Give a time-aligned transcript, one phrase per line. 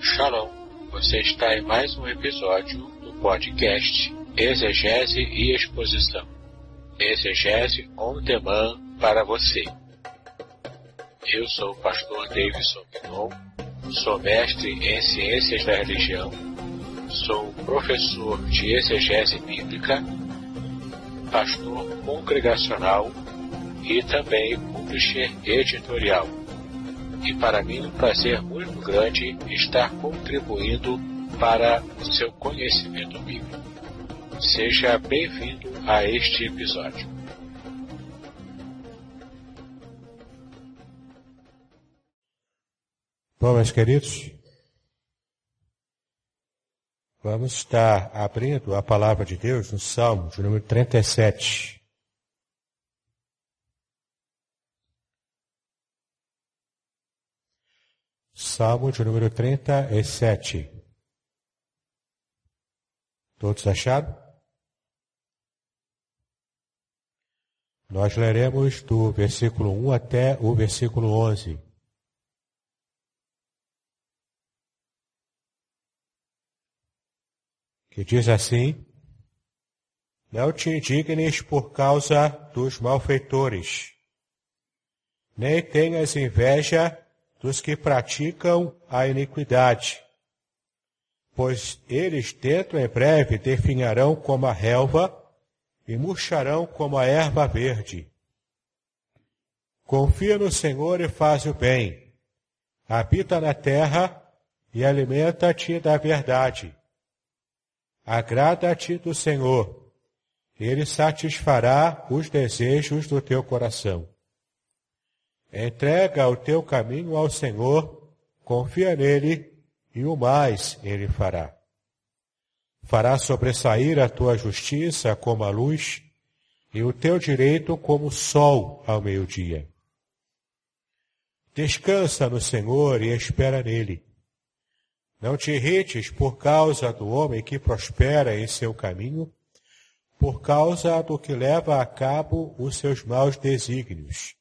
[0.00, 0.48] Shalom,
[0.92, 6.24] você está em mais um episódio do podcast Exegese e Exposição.
[6.96, 9.64] Exegese on demand para você.
[11.26, 13.30] Eu sou o pastor Davidson Pinon,
[13.90, 16.30] sou mestre em Ciências da Religião,
[17.26, 20.00] sou professor de Exegese Bíblica,
[21.32, 23.10] pastor congregacional
[23.90, 26.28] e também publisher editorial.
[27.24, 30.96] E para mim um prazer muito grande estar contribuindo
[31.40, 33.58] para o seu conhecimento bíblico.
[34.40, 37.08] Seja bem-vindo a este episódio.
[43.40, 44.30] Bom, meus queridos,
[47.24, 51.79] vamos estar abrindo a palavra de Deus no Salmo de número 37.
[58.42, 60.72] Salmo de número 37.
[63.38, 64.16] Todos acharam?
[67.90, 71.60] Nós leremos do versículo 1 até o versículo 11.
[77.90, 78.86] Que diz assim:
[80.32, 83.92] Não te indignes por causa dos malfeitores,
[85.36, 87.06] nem tenhas inveja
[87.40, 90.02] dos que praticam a iniquidade,
[91.34, 95.16] pois eles dentro em breve definharão como a relva
[95.88, 98.06] e murcharão como a erva verde.
[99.84, 102.12] Confia no Senhor e faz o bem.
[102.88, 104.22] Habita na terra
[104.72, 106.76] e alimenta-te da verdade.
[108.04, 109.90] Agrada-te do Senhor.
[110.58, 114.06] Ele satisfará os desejos do teu coração.
[115.52, 118.08] Entrega o teu caminho ao Senhor,
[118.44, 119.52] confia nele
[119.92, 121.52] e o mais ele fará.
[122.84, 126.02] Fará sobressair a tua justiça como a luz
[126.72, 129.68] e o teu direito como o sol ao meio-dia.
[131.52, 134.04] Descansa no Senhor e espera nele.
[135.20, 139.30] Não te irrites por causa do homem que prospera em seu caminho,
[140.16, 144.39] por causa do que leva a cabo os seus maus desígnios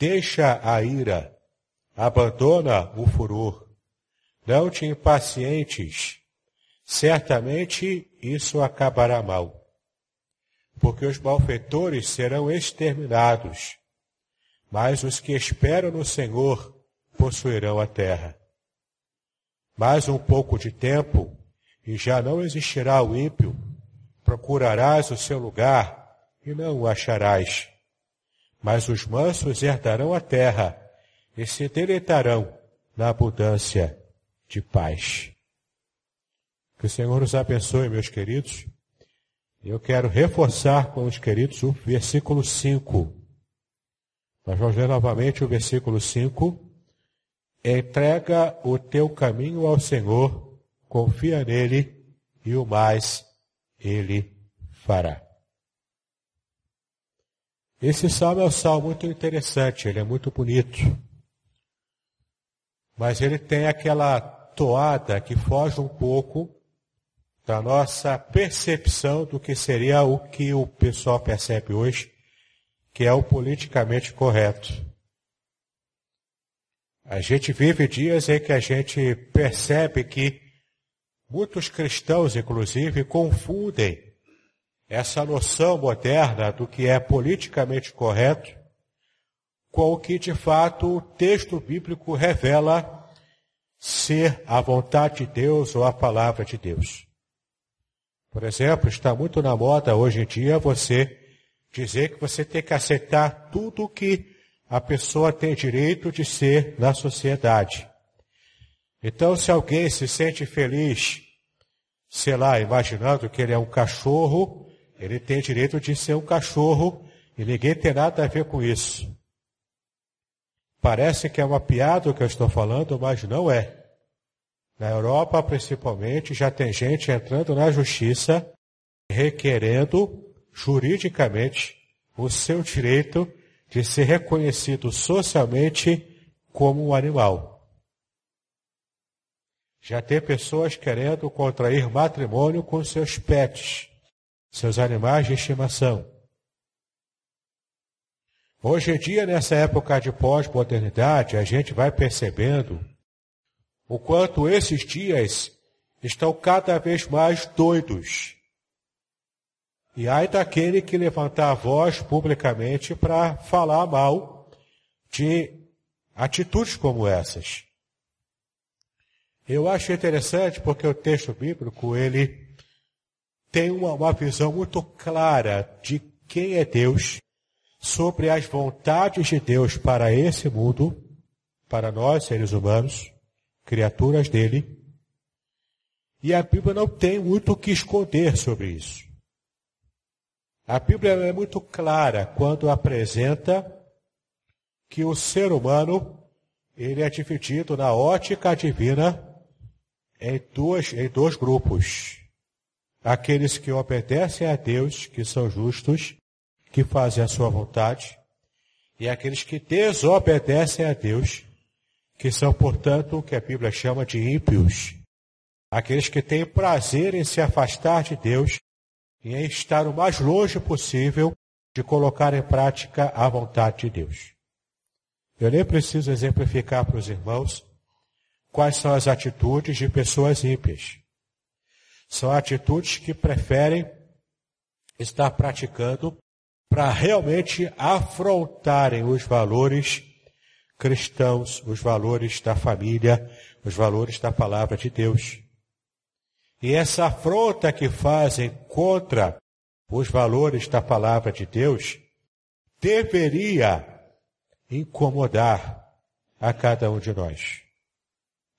[0.00, 1.36] Deixa a ira,
[1.94, 3.68] abandona o furor,
[4.46, 6.22] não te impacientes,
[6.86, 9.62] certamente isso acabará mal.
[10.80, 13.76] Porque os malfeitores serão exterminados,
[14.70, 16.74] mas os que esperam no Senhor
[17.18, 18.34] possuirão a terra.
[19.76, 21.36] Mais um pouco de tempo,
[21.86, 23.54] e já não existirá o ímpio,
[24.24, 26.10] procurarás o seu lugar
[26.42, 27.69] e não o acharás
[28.62, 30.80] mas os mansos herdarão a terra
[31.36, 32.52] e se deleitarão
[32.96, 33.98] na abundância
[34.48, 35.32] de paz.
[36.78, 38.66] Que o Senhor nos abençoe, meus queridos.
[39.62, 43.12] Eu quero reforçar com os queridos o versículo 5.
[44.46, 46.58] Nós vamos ler novamente o versículo 5.
[47.62, 51.94] Entrega o teu caminho ao Senhor, confia nele
[52.44, 53.26] e o mais
[53.78, 54.34] ele
[54.72, 55.29] fará.
[57.82, 60.78] Esse salmo é um salmo muito interessante, ele é muito bonito.
[62.94, 66.54] Mas ele tem aquela toada que foge um pouco
[67.46, 72.12] da nossa percepção do que seria o que o pessoal percebe hoje,
[72.92, 74.68] que é o politicamente correto.
[77.02, 80.38] A gente vive dias em que a gente percebe que
[81.30, 84.09] muitos cristãos, inclusive, confundem
[84.90, 88.58] essa noção moderna do que é politicamente correto
[89.70, 93.08] com o que de fato o texto bíblico revela
[93.78, 97.06] ser a vontade de Deus ou a palavra de Deus.
[98.32, 101.16] Por exemplo, está muito na moda hoje em dia você
[101.72, 104.34] dizer que você tem que aceitar tudo que
[104.68, 107.88] a pessoa tem direito de ser na sociedade.
[109.00, 111.22] Então, se alguém se sente feliz,
[112.08, 114.69] sei lá, imaginando que ele é um cachorro,
[115.00, 117.02] ele tem direito de ser um cachorro
[117.36, 119.10] e ninguém tem nada a ver com isso.
[120.80, 123.82] Parece que é uma piada o que eu estou falando, mas não é.
[124.78, 128.46] Na Europa, principalmente, já tem gente entrando na justiça
[129.10, 131.76] requerendo juridicamente
[132.16, 133.30] o seu direito
[133.68, 136.06] de ser reconhecido socialmente
[136.52, 137.66] como um animal.
[139.80, 143.89] Já tem pessoas querendo contrair matrimônio com seus pets
[144.50, 146.04] seus animais de estimação.
[148.62, 152.78] Hoje em dia, nessa época de pós-modernidade, a gente vai percebendo
[153.88, 155.50] o quanto esses dias
[156.02, 158.36] estão cada vez mais doidos.
[159.96, 164.48] E ai daquele que levantar a voz publicamente para falar mal
[165.10, 165.52] de
[166.14, 167.64] atitudes como essas.
[169.48, 172.39] Eu acho interessante porque o texto bíblico ele
[173.50, 177.20] tem uma, uma visão muito clara de quem é Deus,
[177.80, 180.96] sobre as vontades de Deus para esse mundo,
[181.68, 183.10] para nós seres humanos,
[183.64, 184.78] criaturas dele.
[186.22, 189.08] E a Bíblia não tem muito o que esconder sobre isso.
[190.66, 193.64] A Bíblia é muito clara quando apresenta
[194.88, 196.22] que o ser humano
[196.76, 199.26] ele é dividido na ótica divina
[200.20, 202.19] em dois, em dois grupos.
[203.02, 206.14] Aqueles que obedecem a Deus, que são justos,
[206.70, 208.18] que fazem a sua vontade,
[208.98, 211.42] e aqueles que desobedecem a Deus,
[212.18, 214.94] que são, portanto, o que a Bíblia chama de ímpios.
[215.70, 218.60] Aqueles que têm prazer em se afastar de Deus
[219.24, 221.34] e em estar o mais longe possível
[221.74, 224.34] de colocar em prática a vontade de Deus.
[225.40, 227.64] Eu nem preciso exemplificar para os irmãos
[228.52, 230.99] quais são as atitudes de pessoas ímpias.
[232.10, 233.88] São atitudes que preferem
[234.98, 236.18] estar praticando
[236.68, 240.02] para realmente afrontarem os valores
[240.76, 243.30] cristãos, os valores da família,
[243.64, 245.40] os valores da palavra de Deus.
[246.60, 249.38] E essa afronta que fazem contra
[249.90, 251.98] os valores da palavra de Deus
[252.80, 253.86] deveria
[254.70, 255.86] incomodar
[256.40, 257.62] a cada um de nós.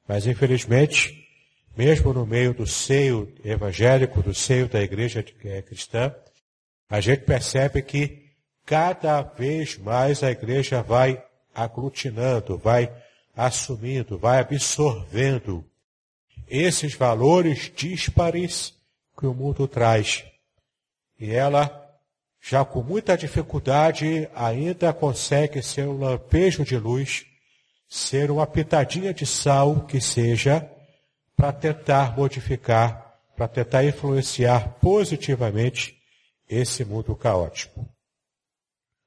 [0.07, 1.21] Mas infelizmente,
[1.75, 6.13] mesmo no meio do seio evangélico, do seio da igreja é, cristã,
[6.89, 8.31] a gente percebe que
[8.65, 11.23] cada vez mais a igreja vai
[11.53, 12.91] aglutinando, vai
[13.35, 15.63] assumindo, vai absorvendo
[16.47, 18.73] esses valores díspares
[19.17, 20.23] que o mundo traz.
[21.19, 21.89] E ela,
[22.41, 27.25] já com muita dificuldade, ainda consegue ser um lampejo de luz,
[27.87, 30.69] ser uma pitadinha de sal que seja,
[31.41, 35.97] para tentar modificar, para tentar influenciar positivamente
[36.47, 37.89] esse mundo caótico.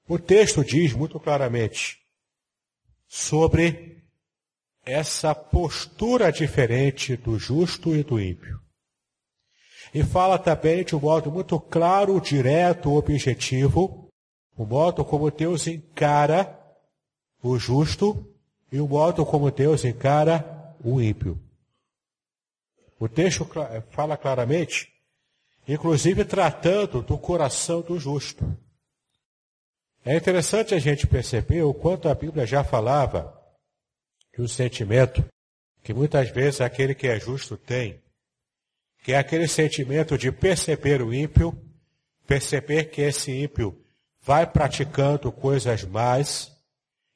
[0.08, 1.96] O texto diz muito claramente
[3.06, 4.02] sobre
[4.84, 8.58] essa postura diferente do justo e do ímpio.
[9.94, 14.08] E fala também de um modo muito claro, direto, objetivo,
[14.56, 16.58] o modo como Deus encara
[17.40, 18.28] o justo
[18.72, 21.43] e o modo como Deus encara o ímpio.
[22.98, 23.46] O texto
[23.90, 24.92] fala claramente,
[25.66, 28.44] inclusive tratando do coração do justo.
[30.04, 33.40] É interessante a gente perceber o quanto a Bíblia já falava
[34.32, 35.24] que o sentimento
[35.84, 38.02] que muitas vezes aquele que é justo tem,
[39.02, 41.54] que é aquele sentimento de perceber o ímpio,
[42.26, 43.78] perceber que esse ímpio
[44.22, 46.50] vai praticando coisas mais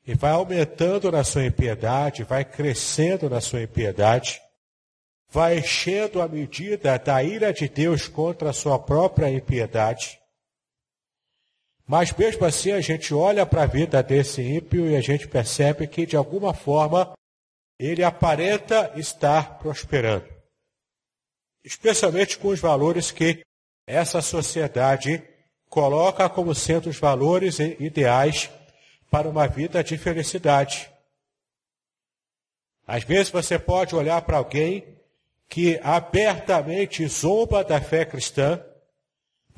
[0.06, 4.38] e vai aumentando na sua impiedade, vai crescendo na sua impiedade,
[5.30, 10.18] vai enchendo a medida da ira de Deus contra a sua própria impiedade.
[11.86, 15.86] Mas mesmo assim a gente olha para a vida desse ímpio e a gente percebe
[15.86, 17.12] que de alguma forma
[17.78, 20.28] ele aparenta estar prosperando.
[21.64, 23.42] Especialmente com os valores que
[23.86, 25.22] essa sociedade
[25.68, 28.50] coloca como sendo os valores ideais
[29.10, 30.90] para uma vida de felicidade.
[32.86, 34.97] Às vezes você pode olhar para alguém
[35.48, 38.62] que abertamente zomba da fé cristã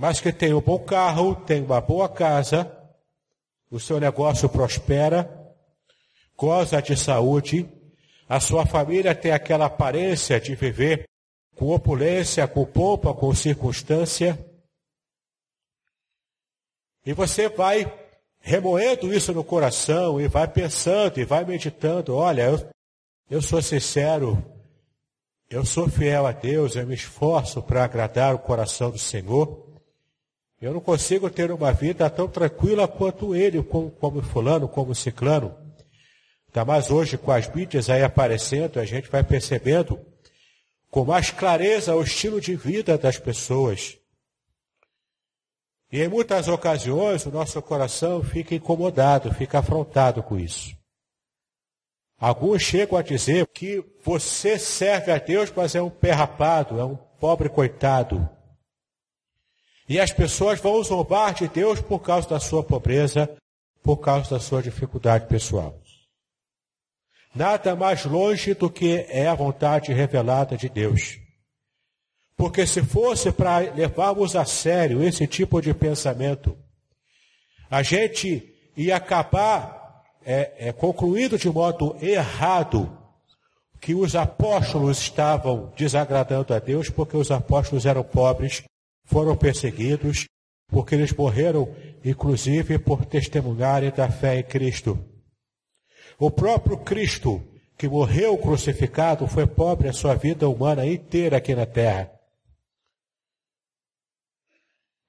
[0.01, 2.75] mas que tem um bom carro, tem uma boa casa,
[3.71, 5.31] o seu negócio prospera,
[6.35, 7.69] goza de saúde,
[8.27, 11.05] a sua família tem aquela aparência de viver
[11.55, 14.43] com opulência, com pompa, com circunstância.
[17.05, 17.85] E você vai
[18.41, 22.71] remoendo isso no coração e vai pensando e vai meditando: olha, eu,
[23.29, 24.43] eu sou sincero,
[25.51, 29.69] eu sou fiel a Deus, eu me esforço para agradar o coração do Senhor.
[30.61, 35.57] Eu não consigo ter uma vida tão tranquila quanto ele, como, como fulano, como ciclano.
[36.47, 39.99] Ainda mais hoje com as mídias aí aparecendo, a gente vai percebendo
[40.89, 43.99] com mais clareza o estilo de vida das pessoas.
[45.91, 50.80] E em muitas ocasiões o nosso coração fica incomodado, fica afrontado com isso.
[52.21, 56.85] Alguns chegam a dizer que você serve a Deus, mas é um pé rapado, é
[56.85, 58.29] um pobre coitado.
[59.89, 63.35] E as pessoas vão zombar de Deus por causa da sua pobreza,
[63.83, 65.81] por causa da sua dificuldade pessoal.
[67.35, 71.19] Nada mais longe do que é a vontade revelada de Deus.
[72.37, 76.55] Porque se fosse para levarmos a sério esse tipo de pensamento,
[77.71, 79.80] a gente ia acabar
[80.25, 82.97] é, é, concluindo de modo errado
[83.81, 88.63] que os apóstolos estavam desagradando a Deus porque os apóstolos eram pobres,
[89.05, 90.27] foram perseguidos,
[90.69, 91.75] porque eles morreram,
[92.05, 94.99] inclusive, por testemunharem da fé em Cristo.
[96.19, 97.43] O próprio Cristo,
[97.79, 102.11] que morreu crucificado, foi pobre a sua vida humana inteira aqui na terra.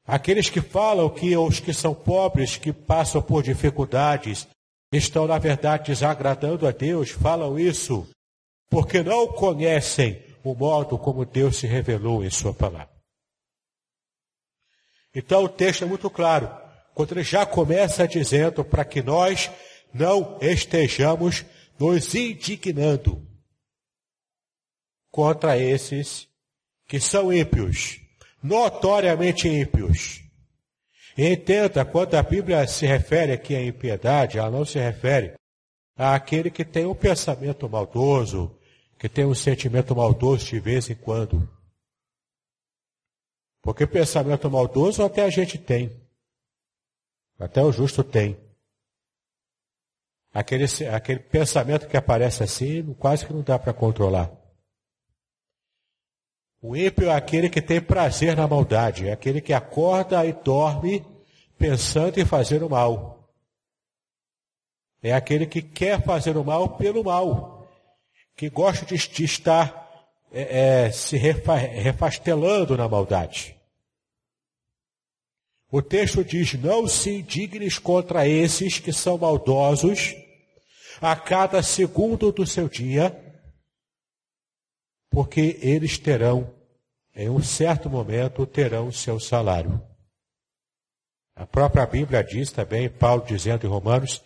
[0.06, 4.48] Aqueles que falam que os que são pobres, que passam por dificuldades,
[4.92, 8.08] estão na verdade desagradando a Deus, falam isso
[8.70, 12.90] porque não conhecem o modo como Deus se revelou em Sua palavra.
[15.14, 16.50] Então o texto é muito claro,
[16.94, 19.52] quando ele já começa dizendo para que nós
[19.94, 21.46] não estejamos
[21.78, 23.28] nos indignando
[25.12, 26.28] contra esses
[26.88, 28.00] que são ímpios,
[28.42, 30.21] notoriamente ímpios.
[31.18, 35.34] Entenda, quando a Bíblia se refere aqui à impiedade, ela não se refere
[35.96, 38.58] àquele que tem um pensamento maldoso,
[38.98, 41.48] que tem um sentimento maldoso de vez em quando.
[43.62, 45.92] Porque pensamento maldoso até a gente tem.
[47.38, 48.38] Até o justo tem.
[50.34, 54.41] Aquele, aquele pensamento que aparece assim, quase que não dá para controlar.
[56.62, 61.04] O ímpio é aquele que tem prazer na maldade, é aquele que acorda e dorme
[61.58, 63.28] pensando em fazer o mal.
[65.02, 67.68] É aquele que quer fazer o mal pelo mal,
[68.36, 69.90] que gosta de, estar
[70.32, 73.56] é, é, se refa, refastelando na maldade.
[75.72, 80.16] O texto diz: Não se indignes contra esses que são maldosos
[81.02, 83.31] a cada segundo do seu dia,
[85.12, 86.56] porque eles terão,
[87.14, 89.80] em um certo momento, terão seu salário.
[91.36, 94.24] A própria Bíblia diz também, Paulo dizendo em Romanos,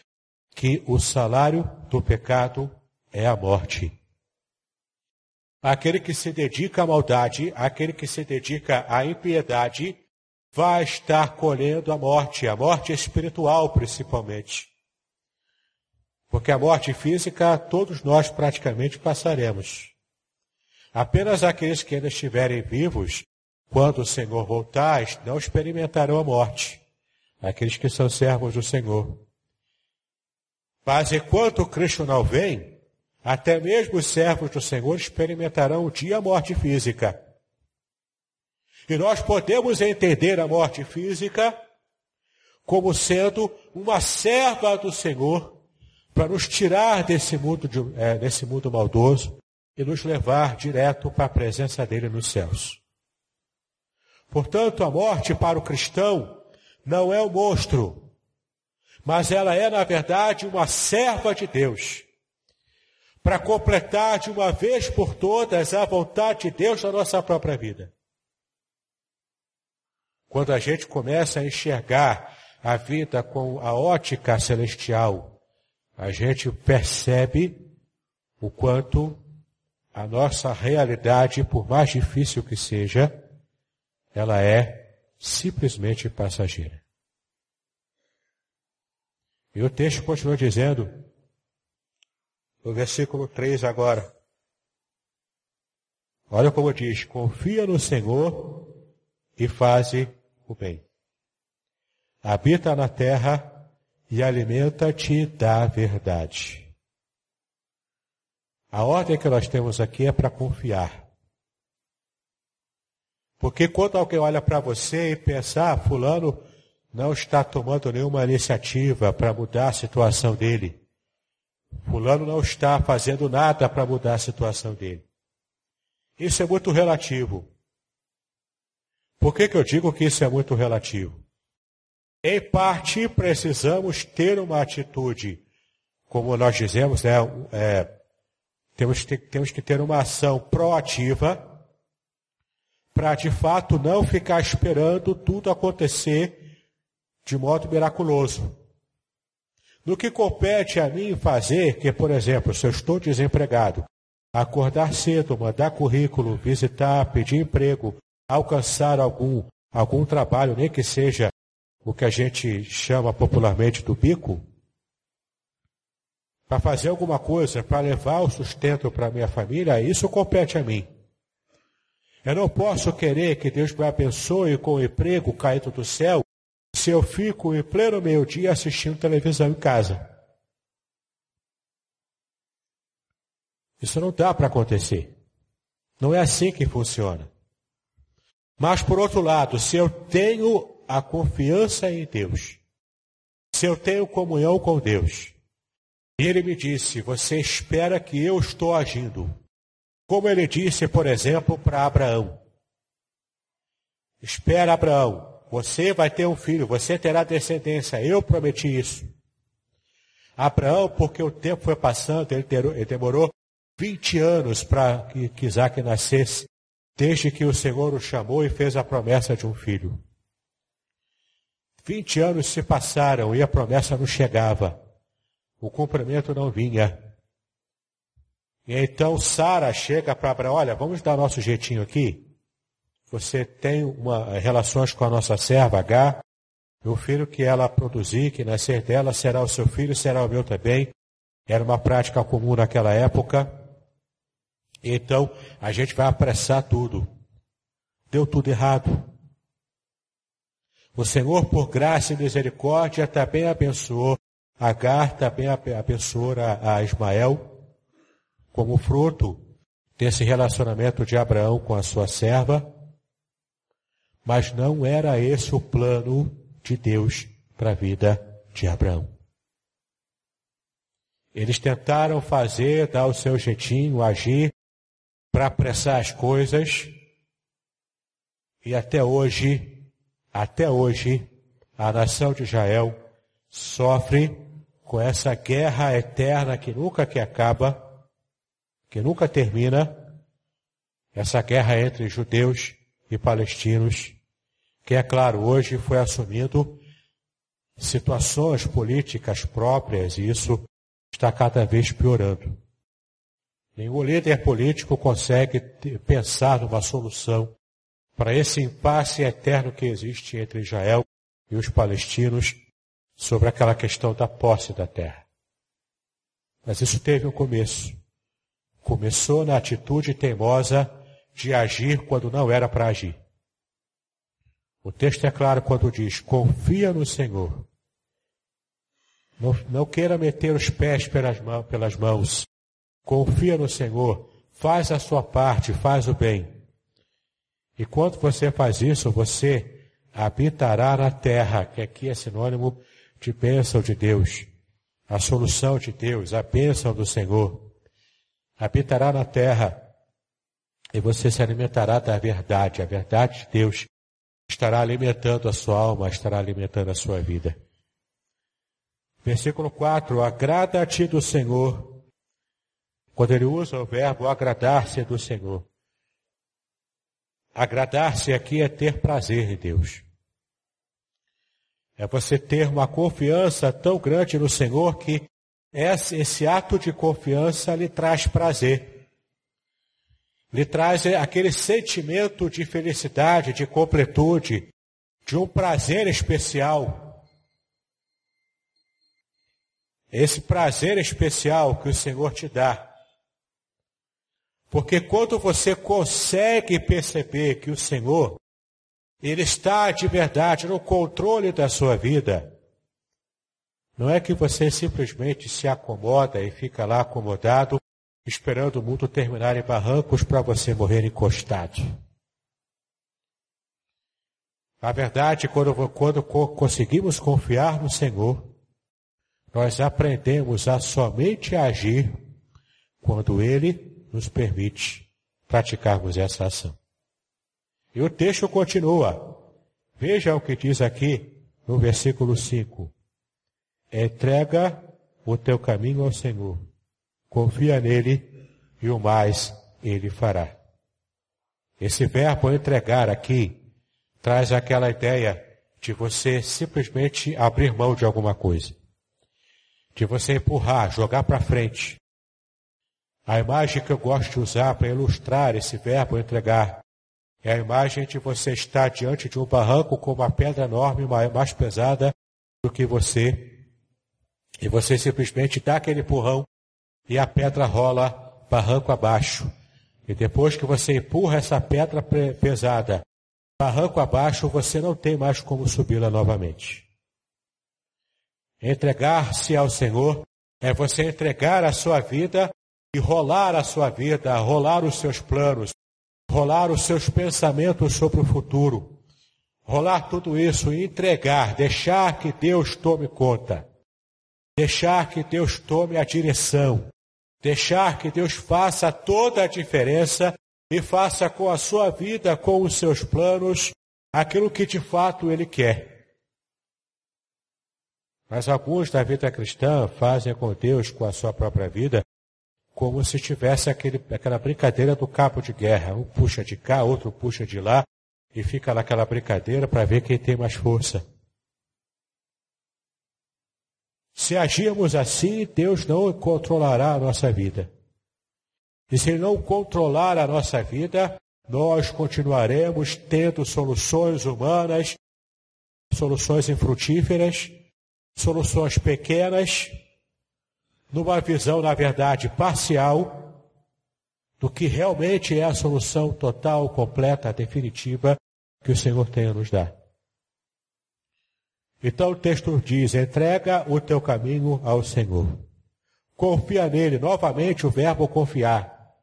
[0.56, 2.72] que o salário do pecado
[3.12, 3.92] é a morte.
[5.62, 9.98] Aquele que se dedica à maldade, aquele que se dedica à impiedade,
[10.51, 14.68] vai estar colhendo a morte, a morte espiritual principalmente.
[16.30, 19.94] Porque a morte física todos nós praticamente passaremos.
[20.95, 23.25] Apenas aqueles que ainda estiverem vivos,
[23.69, 26.79] quando o Senhor voltar, não experimentarão a morte.
[27.41, 29.19] Aqueles que são servos do Senhor.
[30.85, 32.79] Mas enquanto Cristo não vem,
[33.21, 37.21] até mesmo os servos do Senhor experimentarão o dia a morte física.
[38.87, 41.53] E nós podemos entender a morte física
[42.65, 45.61] como sendo uma serva do Senhor
[46.13, 49.43] para nos tirar desse mundo, de, é, desse mundo maldoso
[49.77, 52.82] e nos levar direto para a presença dele nos céus.
[54.29, 56.41] Portanto, a morte para o cristão
[56.86, 58.12] não é um monstro,
[59.03, 62.03] mas ela é, na verdade, uma serva de Deus
[63.22, 67.91] para completar de uma vez por todas a vontade de Deus na nossa própria vida.
[70.27, 75.41] Quando a gente começa a enxergar a vida com a ótica celestial,
[75.98, 77.58] a gente percebe
[78.39, 79.17] o quanto
[79.95, 83.09] a nossa realidade, por mais difícil que seja,
[84.13, 86.83] ela é simplesmente passageira.
[89.55, 90.91] E o texto continua dizendo,
[92.61, 94.13] no versículo 3 agora.
[96.29, 98.67] Olha como diz: confia no Senhor
[99.37, 100.09] e faze
[100.45, 100.85] o bem.
[102.21, 103.71] Habita na terra
[104.11, 106.64] e alimenta-te da verdade.
[108.75, 111.10] A ordem que nós temos aqui é para confiar.
[113.39, 116.44] Porque quando alguém olha para você e pensa, ah, fulano
[116.94, 120.77] não está tomando nenhuma iniciativa para mudar a situação dele.
[121.89, 125.08] Fulano não está fazendo nada para mudar a situação dele.
[126.20, 127.48] Isso é muito relativo.
[129.22, 131.17] Por que, que eu digo que isso é muito relativo?
[132.22, 135.41] Em parte, precisamos ter uma atitude,
[136.10, 137.13] como nós dizemos, né,
[137.53, 137.96] é,
[138.75, 141.51] temos, temos que ter uma ação proativa
[142.94, 146.63] para, de fato, não ficar esperando tudo acontecer
[147.25, 148.55] de modo miraculoso.
[149.86, 153.84] No que compete a mim fazer, que, por exemplo, se eu estou desempregado,
[154.34, 157.96] acordar cedo, mandar currículo, visitar, pedir emprego,
[158.27, 161.29] alcançar algum, algum trabalho, nem que seja
[161.84, 164.41] o que a gente chama popularmente do bico,
[166.47, 170.87] para fazer alguma coisa, para levar o sustento para minha família, isso compete a mim.
[172.23, 176.23] Eu não posso querer que Deus me abençoe com o emprego caído do céu
[176.73, 180.09] se eu fico em pleno meio-dia assistindo televisão em casa.
[183.81, 185.15] Isso não dá para acontecer.
[186.01, 187.29] Não é assim que funciona.
[188.57, 192.57] Mas, por outro lado, se eu tenho a confiança em Deus,
[193.53, 195.35] se eu tenho comunhão com Deus,
[196.19, 199.34] e ele me disse: Você espera que eu estou agindo.
[200.07, 202.39] Como ele disse, por exemplo, para Abraão:
[204.22, 209.07] Espera, Abraão, você vai ter um filho, você terá descendência, eu prometi isso.
[210.38, 213.29] Abraão, porque o tempo foi passando, ele demorou
[213.79, 216.45] 20 anos para que Isaac nascesse,
[216.98, 220.01] desde que o Senhor o chamou e fez a promessa de um filho.
[221.86, 224.85] 20 anos se passaram e a promessa não chegava.
[225.59, 226.97] O cumprimento não vinha.
[228.67, 232.25] E então Sara chega para Abraão, olha, vamos dar nosso jeitinho aqui.
[233.12, 236.19] Você tem uma, relações com a nossa serva H.
[236.83, 240.43] O filho que ela produzir, que nascer dela, será o seu filho, será o meu
[240.43, 240.89] também.
[241.47, 243.51] Era uma prática comum naquela época.
[244.83, 245.31] Então,
[245.62, 247.07] a gente vai apressar tudo.
[248.12, 249.03] Deu tudo errado.
[250.95, 254.17] O Senhor, por graça e misericórdia, também abençoou
[254.59, 257.55] Agar também abençoou a Ismael
[258.51, 259.38] como fruto
[259.97, 262.74] desse relacionamento de Abraão com a sua serva,
[264.24, 266.31] mas não era esse o plano
[266.63, 268.19] de Deus para a vida
[268.53, 269.07] de Abraão.
[271.33, 274.53] Eles tentaram fazer, dar o seu jeitinho, agir
[275.31, 276.89] para apressar as coisas,
[278.65, 279.85] e até hoje,
[280.33, 281.29] até hoje,
[281.77, 283.04] a nação de Israel
[283.55, 284.38] sofre
[284.83, 287.81] com essa guerra eterna que nunca que acaba,
[288.89, 289.95] que nunca termina,
[291.13, 292.75] essa guerra entre judeus
[293.10, 294.13] e palestinos,
[294.84, 296.77] que é claro, hoje foi assumindo
[297.77, 300.62] situações políticas próprias e isso
[301.13, 302.58] está cada vez piorando.
[303.77, 305.62] Nenhum líder político consegue
[306.06, 307.56] pensar numa solução
[308.17, 311.06] para esse impasse eterno que existe entre Israel
[311.49, 312.64] e os palestinos
[313.15, 315.25] sobre aquela questão da posse da terra.
[316.65, 317.95] Mas isso teve um começo.
[318.82, 320.91] Começou na atitude teimosa
[321.34, 323.15] de agir quando não era para agir.
[324.84, 327.65] O texto é claro quando diz: confia no Senhor.
[329.39, 332.45] Não, não queira meter os pés pelas, mãos, pelas mãos.
[333.04, 334.30] Confia no Senhor.
[334.51, 336.47] Faz a sua parte, faz o bem.
[337.78, 342.80] E quando você faz isso, você habitará na terra, que aqui é sinônimo
[343.19, 344.45] de bênção de Deus,
[345.08, 347.62] a solução de Deus, a bênção do Senhor.
[348.58, 349.82] Habitará na terra
[350.93, 352.82] e você se alimentará da verdade.
[352.82, 353.86] A verdade de Deus
[354.49, 357.58] estará alimentando a sua alma, estará alimentando a sua vida.
[359.25, 361.93] Versículo 4: Agrada-te do Senhor.
[363.13, 365.65] Quando ele usa o verbo agradar-se do Senhor.
[367.54, 370.05] Agradar-se aqui é ter prazer em Deus.
[371.97, 375.23] É você ter uma confiança tão grande no Senhor que
[375.71, 379.10] esse ato de confiança lhe traz prazer.
[380.51, 384.69] Lhe traz aquele sentimento de felicidade, de completude,
[385.25, 387.25] de um prazer especial.
[390.12, 392.93] Esse prazer especial que o Senhor te dá.
[394.69, 398.39] Porque quando você consegue perceber que o Senhor
[399.21, 402.54] ele está de verdade no controle da sua vida.
[403.97, 407.80] Não é que você simplesmente se acomoda e fica lá acomodado,
[408.25, 411.82] esperando o mundo terminar em barrancos para você morrer encostado.
[414.82, 418.43] A verdade, quando, quando conseguimos confiar no Senhor,
[419.54, 422.13] nós aprendemos a somente agir
[422.99, 425.10] quando Ele nos permite
[425.47, 426.78] praticarmos essa ação.
[427.95, 429.41] E o texto continua.
[429.97, 431.34] Veja o que diz aqui
[431.65, 432.93] no versículo 5.
[433.91, 434.84] Entrega
[435.25, 436.60] o teu caminho ao Senhor.
[437.29, 440.53] Confia nele e o mais ele fará.
[441.79, 443.62] Esse verbo entregar aqui
[444.21, 445.41] traz aquela ideia
[445.79, 448.75] de você simplesmente abrir mão de alguma coisa.
[449.93, 451.95] De você empurrar, jogar para frente.
[453.25, 456.85] A imagem que eu gosto de usar para ilustrar esse verbo entregar
[457.45, 461.53] É a imagem de você estar diante de um barranco com uma pedra enorme, mais
[461.53, 462.12] pesada
[462.63, 463.67] do que você,
[464.60, 466.43] e você simplesmente dá aquele empurrão
[467.08, 468.10] e a pedra rola
[468.49, 469.47] barranco abaixo.
[470.08, 473.03] E depois que você empurra essa pedra pesada
[473.62, 476.84] barranco abaixo, você não tem mais como subi-la novamente.
[478.60, 480.23] Entregar-se ao Senhor
[480.60, 482.49] é você entregar a sua vida
[482.95, 485.75] e rolar a sua vida, rolar os seus planos,
[486.36, 489.00] rolar os seus pensamentos sobre o futuro,
[489.63, 493.65] rolar tudo isso e entregar, deixar que Deus tome conta,
[494.58, 496.89] deixar que Deus tome a direção,
[497.41, 500.34] deixar que Deus faça toda a diferença
[500.69, 503.71] e faça com a sua vida, com os seus planos,
[504.13, 506.06] aquilo que de fato Ele quer.
[508.30, 512.04] Mas alguns da vida cristã fazem com Deus, com a sua própria vida,
[512.75, 515.95] como se tivesse aquele, aquela brincadeira do cabo de guerra.
[515.95, 517.85] Um puxa de cá, outro puxa de lá,
[518.35, 521.03] e fica naquela brincadeira para ver quem tem mais força.
[524.13, 527.71] Se agirmos assim, Deus não controlará a nossa vida.
[528.91, 531.15] E se Ele não controlar a nossa vida,
[531.47, 534.95] nós continuaremos tendo soluções humanas,
[535.93, 537.51] soluções infrutíferas,
[538.17, 539.71] soluções pequenas,
[540.91, 543.26] numa visão, na verdade, parcial
[544.39, 548.15] do que realmente é a solução total, completa, definitiva
[548.63, 549.76] que o Senhor tem a nos dar.
[551.84, 555.28] Então o texto diz: entrega o teu caminho ao Senhor.
[556.15, 558.95] Confia nele, novamente o verbo confiar.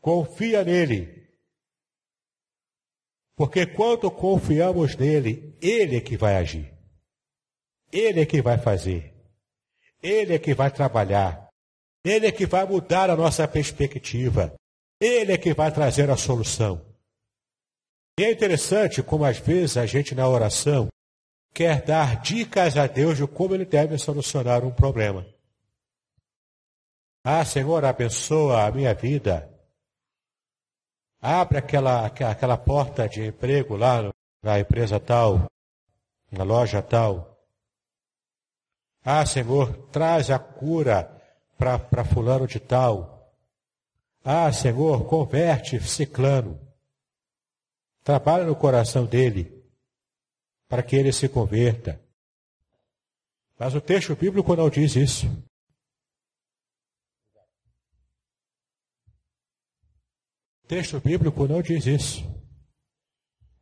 [0.00, 1.22] Confia nele.
[3.36, 6.72] Porque quando confiamos nele, ele é que vai agir.
[7.92, 9.11] Ele é que vai fazer.
[10.02, 11.48] Ele é que vai trabalhar.
[12.04, 14.54] Ele é que vai mudar a nossa perspectiva.
[15.00, 16.84] Ele é que vai trazer a solução.
[18.18, 20.88] E é interessante como às vezes a gente na oração
[21.54, 25.26] quer dar dicas a Deus de como ele deve solucionar um problema.
[27.24, 29.48] Ah, Senhor, abençoa a minha vida.
[31.20, 34.12] Abre aquela, aquela porta de emprego lá
[34.42, 35.46] na empresa tal,
[36.30, 37.31] na loja tal.
[39.04, 41.10] Ah, Senhor, traz a cura
[41.58, 43.32] para fulano de tal.
[44.24, 46.60] Ah, Senhor, converte ciclano.
[48.04, 49.64] Trabalha no coração dele
[50.68, 52.00] para que ele se converta.
[53.58, 55.26] Mas o texto bíblico não diz isso.
[60.64, 62.24] O texto bíblico não diz isso.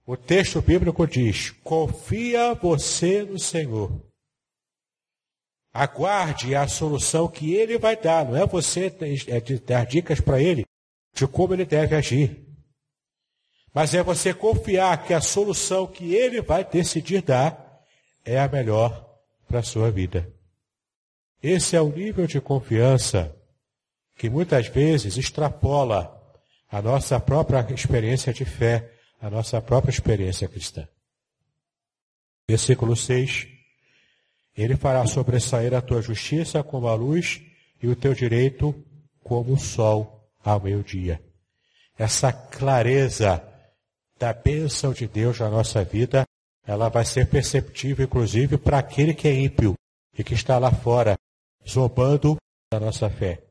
[0.06, 4.09] O texto bíblico diz: confia você no Senhor
[5.72, 8.92] Aguarde a solução que ele vai dar, não é você
[9.28, 10.64] é dar dicas para ele
[11.14, 12.44] de como ele deve agir.
[13.72, 17.84] Mas é você confiar que a solução que ele vai decidir dar
[18.24, 19.08] é a melhor
[19.46, 20.32] para a sua vida.
[21.42, 23.34] Esse é o nível de confiança
[24.18, 26.16] que muitas vezes extrapola
[26.68, 30.86] a nossa própria experiência de fé, a nossa própria experiência cristã.
[32.48, 33.59] Versículo 6.
[34.60, 37.40] Ele fará sobressair a tua justiça como a luz
[37.82, 38.74] e o teu direito
[39.24, 41.18] como o sol ao meio-dia.
[41.96, 43.42] Essa clareza
[44.18, 46.26] da bênção de Deus na nossa vida,
[46.66, 49.76] ela vai ser perceptível, inclusive, para aquele que é ímpio
[50.18, 51.16] e que está lá fora,
[51.66, 52.36] zombando
[52.70, 53.42] da nossa fé.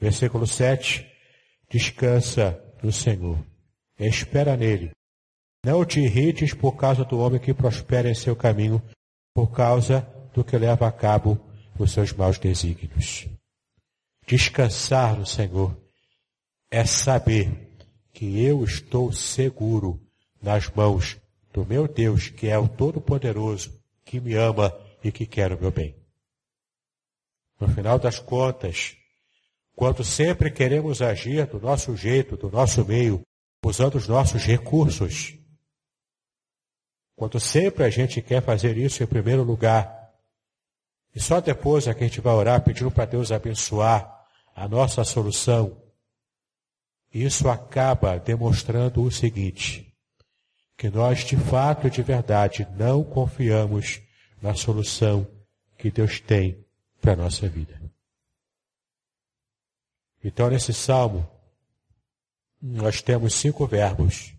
[0.00, 1.06] Versículo 7.
[1.68, 3.38] Descansa no Senhor.
[3.98, 4.90] Espera nele.
[5.62, 8.82] Não te irrites por causa do homem que prospera em seu caminho,
[9.34, 11.38] por causa do que leva a cabo
[11.78, 13.28] os seus maus desígnios.
[14.26, 15.76] Descansar no Senhor
[16.70, 17.70] é saber
[18.12, 20.00] que eu estou seguro
[20.40, 21.18] nas mãos
[21.52, 23.72] do meu Deus, que é o Todo-Poderoso,
[24.04, 25.96] que me ama e que quer o meu bem.
[27.58, 28.96] No final das contas,
[29.74, 33.22] quando sempre queremos agir do nosso jeito, do nosso meio,
[33.64, 35.36] usando os nossos recursos,
[37.16, 39.99] quando sempre a gente quer fazer isso em primeiro lugar,
[41.14, 45.02] e só depois é que a gente vai orar pedindo para Deus abençoar a nossa
[45.04, 45.76] solução.
[47.12, 49.92] Isso acaba demonstrando o seguinte,
[50.76, 54.00] que nós de fato e de verdade não confiamos
[54.40, 55.26] na solução
[55.76, 56.64] que Deus tem
[57.00, 57.80] para a nossa vida.
[60.22, 61.28] Então nesse salmo,
[62.62, 64.32] nós temos cinco verbos.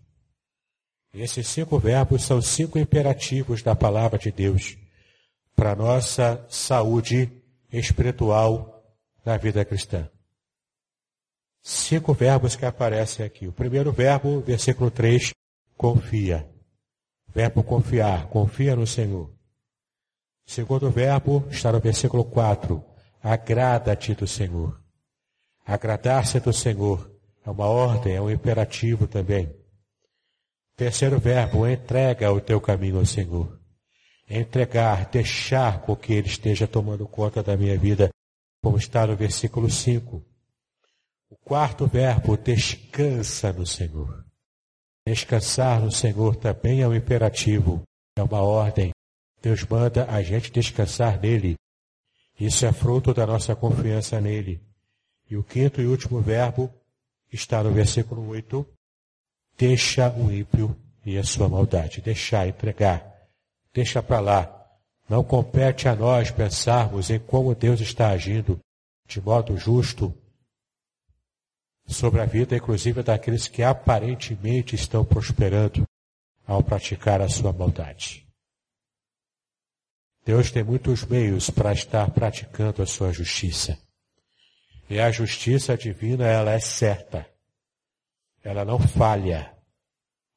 [1.12, 4.78] E esses cinco verbos são cinco imperativos da palavra de Deus
[5.54, 7.30] para a nossa saúde
[7.72, 8.84] espiritual
[9.24, 10.08] na vida cristã.
[11.62, 13.46] cinco verbos que aparecem aqui.
[13.46, 15.32] O primeiro verbo, versículo 3,
[15.76, 16.48] confia.
[17.28, 19.30] Verbo confiar, confia no Senhor.
[20.46, 22.84] O segundo verbo está no versículo 4,
[23.22, 24.82] agrada-te do Senhor.
[25.64, 27.10] Agradar-se do Senhor
[27.46, 29.54] é uma ordem, é um imperativo também.
[30.76, 33.61] Terceiro verbo, entrega o teu caminho ao Senhor.
[34.34, 38.08] Entregar, deixar com que Ele esteja tomando conta da minha vida,
[38.62, 40.24] como está no versículo 5.
[41.28, 44.24] O quarto verbo, descansa no Senhor.
[45.06, 47.82] Descansar no Senhor também é um imperativo,
[48.16, 48.90] é uma ordem.
[49.42, 51.56] Deus manda a gente descansar nele.
[52.40, 54.62] Isso é fruto da nossa confiança nele.
[55.28, 56.72] E o quinto e último verbo
[57.30, 58.66] está no versículo 8.
[59.58, 62.00] Deixa o ímpio e a sua maldade.
[62.00, 63.11] Deixar, entregar.
[63.72, 64.58] Deixa para lá.
[65.08, 68.58] Não compete a nós pensarmos em como Deus está agindo
[69.06, 70.14] de modo justo
[71.86, 75.84] sobre a vida, inclusive daqueles que aparentemente estão prosperando
[76.46, 78.26] ao praticar a sua maldade.
[80.24, 83.78] Deus tem muitos meios para estar praticando a sua justiça.
[84.88, 87.26] E a justiça divina, ela é certa.
[88.44, 89.52] Ela não falha.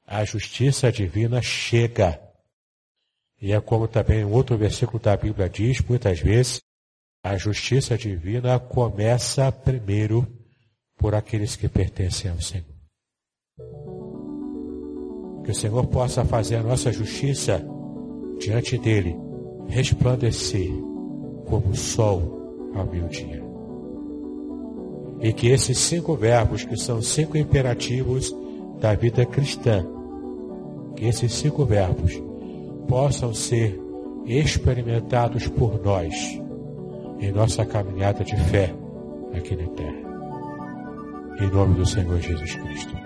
[0.07, 2.24] A justiça divina chega.
[3.45, 6.61] E é como também um outro versículo da Bíblia diz, muitas vezes,
[7.23, 10.27] a justiça divina começa primeiro
[10.97, 12.65] por aqueles que pertencem ao Senhor.
[15.43, 17.63] Que o Senhor possa fazer a nossa justiça
[18.39, 19.15] diante dele
[19.67, 20.71] resplandecer
[21.45, 23.43] como o sol ao meio-dia.
[25.21, 28.35] E que esses cinco verbos, que são cinco imperativos
[28.79, 29.85] da vida cristã,
[30.95, 32.24] que esses cinco verbos
[32.87, 33.79] possam ser
[34.25, 36.13] experimentados por nós
[37.19, 38.73] em nossa caminhada de fé
[39.35, 40.05] aqui na terra.
[41.39, 43.04] Em nome do Senhor Jesus Cristo.